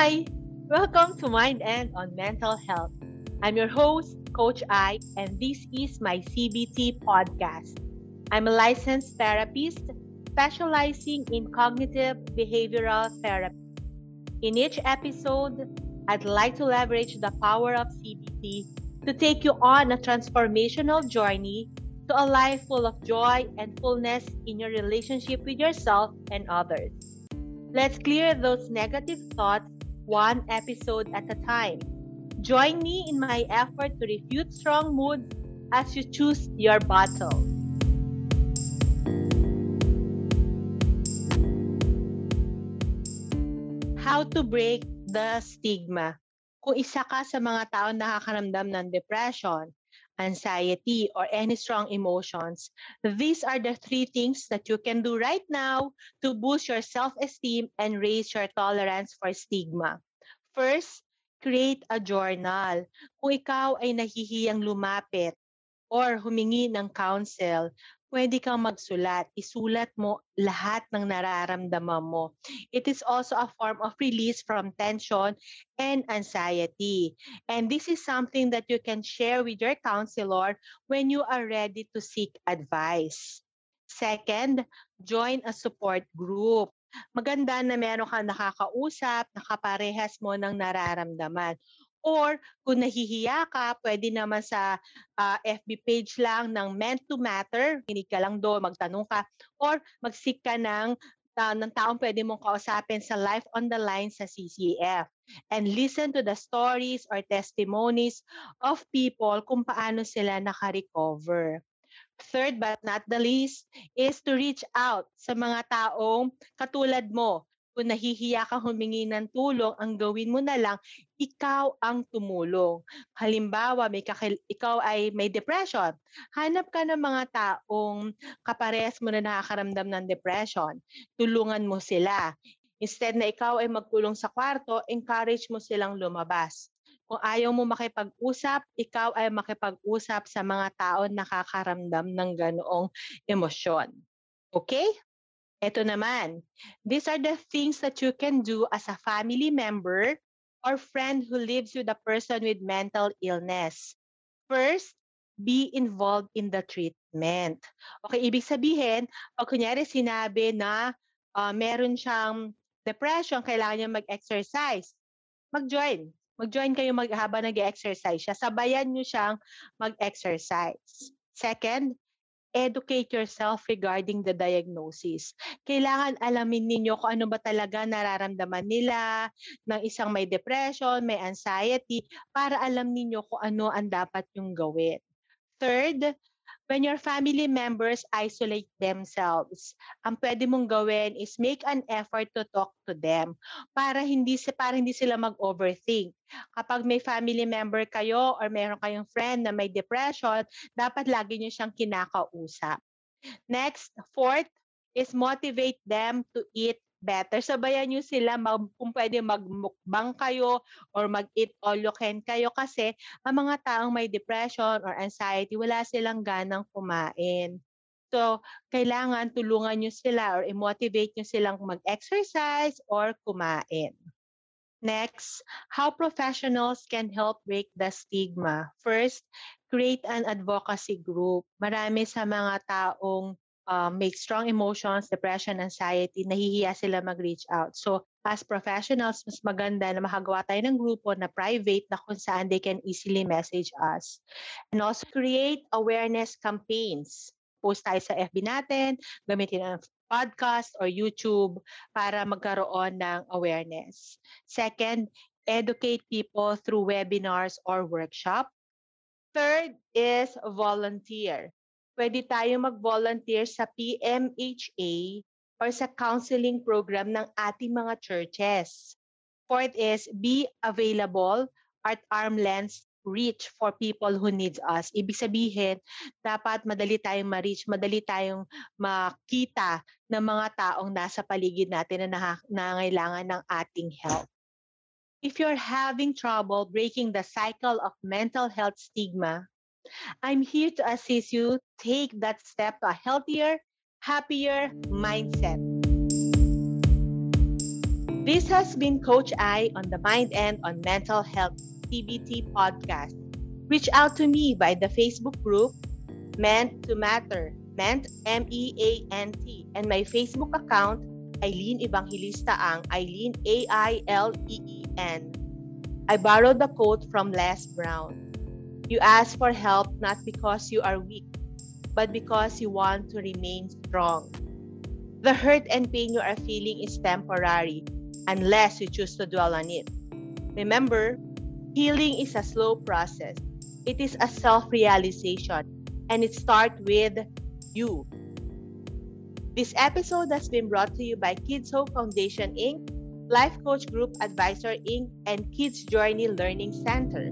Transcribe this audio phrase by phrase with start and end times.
[0.00, 0.24] Hi,
[0.66, 2.90] welcome to Mind and on Mental Health.
[3.42, 7.76] I'm your host, Coach I, and this is my CBT podcast.
[8.32, 9.82] I'm a licensed therapist
[10.30, 13.54] specializing in cognitive behavioral therapy.
[14.40, 15.68] In each episode,
[16.08, 21.68] I'd like to leverage the power of CBT to take you on a transformational journey
[22.08, 26.90] to a life full of joy and fullness in your relationship with yourself and others.
[27.72, 29.70] Let's clear those negative thoughts
[30.10, 31.78] one episode at a time.
[32.42, 35.30] Join me in my effort to refute strong moods
[35.70, 37.46] as you choose your battle.
[44.02, 46.18] How to break the stigma.
[46.58, 49.70] Kung isa ka sa mga tao nakakaramdam ng depression,
[50.20, 52.68] anxiety, or any strong emotions,
[53.02, 57.72] these are the three things that you can do right now to boost your self-esteem
[57.80, 59.98] and raise your tolerance for stigma.
[60.52, 61.00] First,
[61.40, 62.84] create a journal.
[63.16, 65.32] Kung ikaw ay nahihiyang lumapit
[65.88, 67.72] or humingi ng counsel,
[68.10, 69.30] pwede kang magsulat.
[69.38, 72.34] Isulat mo lahat ng nararamdaman mo.
[72.74, 75.38] It is also a form of release from tension
[75.78, 77.14] and anxiety.
[77.46, 80.58] And this is something that you can share with your counselor
[80.90, 83.40] when you are ready to seek advice.
[83.90, 84.66] Second,
[85.02, 86.70] join a support group.
[87.14, 91.54] Maganda na meron kang nakakausap, nakaparehas mo ng nararamdaman.
[92.00, 94.80] Or kung nahihiya ka, pwede naman sa
[95.20, 99.24] uh, ah, FB page lang ng Meant to Matter, hinig ka lang doon, magtanong ka,
[99.60, 100.96] or mag-seek ka ng,
[101.36, 105.08] uh, ng taong pwede mong kausapin sa Life on the Line sa CCF.
[105.52, 108.24] And listen to the stories or testimonies
[108.64, 111.60] of people kung paano sila naka-recover.
[112.32, 113.64] Third but not the least
[113.96, 117.48] is to reach out sa mga taong katulad mo
[117.80, 120.76] kung nahihiya kang humingi ng tulong, ang gawin mo na lang,
[121.16, 122.84] ikaw ang tumulong.
[123.16, 125.96] Halimbawa, may kakil- ikaw ay may depression.
[126.36, 128.12] Hanap ka ng mga taong
[128.44, 130.76] kaparehas mo na nakakaramdam ng depression.
[131.16, 132.36] Tulungan mo sila.
[132.84, 136.68] Instead na ikaw ay magkulong sa kwarto, encourage mo silang lumabas.
[137.08, 142.92] Kung ayaw mo makipag-usap, ikaw ay makipag-usap sa mga tao nakakaramdam ng ganoong
[143.24, 143.88] emosyon.
[144.52, 144.84] Okay?
[145.60, 146.40] Ito naman,
[146.88, 150.16] these are the things that you can do as a family member
[150.64, 153.92] or friend who lives with a person with mental illness.
[154.48, 154.96] First,
[155.36, 157.60] be involved in the treatment.
[158.04, 160.96] Okay, ibig sabihin, pag kunyari sinabi na
[161.36, 162.52] uh, meron siyang
[162.84, 164.92] depression, kailangan niya mag-exercise,
[165.52, 166.08] mag-join.
[166.40, 168.32] Mag-join kayo mag habang nag-exercise siya.
[168.32, 169.36] Sabayan niyo siyang
[169.76, 171.12] mag-exercise.
[171.36, 171.96] Second,
[172.50, 175.34] educate yourself regarding the diagnosis.
[175.66, 179.30] Kailangan alamin ninyo kung ano ba talaga nararamdaman nila
[179.66, 184.98] ng isang may depression, may anxiety, para alam ninyo kung ano ang dapat yung gawin.
[185.60, 186.16] Third,
[186.70, 189.74] when your family members isolate themselves,
[190.06, 193.34] ang pwede mong gawin is make an effort to talk to them
[193.74, 196.14] para hindi para hindi sila mag-overthink.
[196.54, 200.46] Kapag may family member kayo or meron kayong friend na may depression,
[200.78, 202.78] dapat lagi niyo siyang kinakausap.
[203.50, 204.48] Next, fourth
[204.94, 207.40] is motivate them to eat better.
[207.40, 210.60] Sabayan nyo sila mag, kung pwede magmukbang kayo
[210.92, 212.92] or mag-eat all you can kayo kasi
[213.24, 217.58] ang mga taong may depression or anxiety, wala silang ganang kumain.
[218.12, 218.44] So,
[218.74, 223.96] kailangan tulungan nyo sila or i-motivate nyo silang mag-exercise or kumain.
[224.80, 228.72] Next, how professionals can help break the stigma.
[228.80, 229.20] First,
[229.68, 231.44] create an advocacy group.
[231.60, 233.36] Marami sa mga taong
[233.70, 237.78] um, make strong emotions, depression, anxiety, nahihiya sila mag-reach out.
[237.78, 242.50] So, as professionals, mas maganda na makagawa tayo ng grupo na private na kung saan
[242.50, 244.18] they can easily message us.
[244.74, 247.30] And also create awareness campaigns.
[247.62, 248.98] Post tayo sa FB natin,
[249.30, 251.62] gamitin ang podcast or YouTube
[251.94, 254.18] para magkaroon ng awareness.
[254.50, 255.06] Second,
[255.46, 258.50] educate people through webinars or workshop.
[259.30, 261.54] Third is volunteer
[262.00, 265.20] pwede tayo mag-volunteer sa PMHA
[265.60, 268.96] or sa counseling program ng ating mga churches.
[269.44, 271.44] Fourth is be available
[271.84, 274.88] at arm length reach for people who needs us.
[274.96, 275.76] Ibig sabihin,
[276.24, 278.48] dapat madali tayong ma-reach, madali tayong
[278.80, 284.24] makita ng mga taong nasa paligid natin na nangailangan ng ating help.
[285.20, 289.44] If you're having trouble breaking the cycle of mental health stigma,
[290.22, 293.58] I'm here to assist you take that step to a healthier,
[294.00, 295.58] happier mindset.
[298.24, 301.56] This has been Coach I on the Mind and on Mental Health
[301.88, 303.16] CBT podcast.
[303.68, 305.72] Reach out to me by the Facebook group
[306.36, 311.00] Meant to Matter, Meant M E A N T, and my Facebook account
[311.42, 315.32] Eileen Evangelista Ang, Eileen A I L E E N.
[316.08, 318.29] I borrowed the quote from Les Brown.
[318.90, 321.22] You ask for help not because you are weak,
[321.94, 324.34] but because you want to remain strong.
[325.22, 327.84] The hurt and pain you are feeling is temporary
[328.26, 329.86] unless you choose to dwell on it.
[330.58, 331.22] Remember,
[331.72, 333.36] healing is a slow process.
[333.86, 337.14] It is a self-realization and it starts with
[337.72, 338.04] you.
[339.54, 342.90] This episode has been brought to you by Kids Hope Foundation Inc.,
[343.30, 347.30] Life Coach Group Advisor Inc., and Kids Journey Learning Center.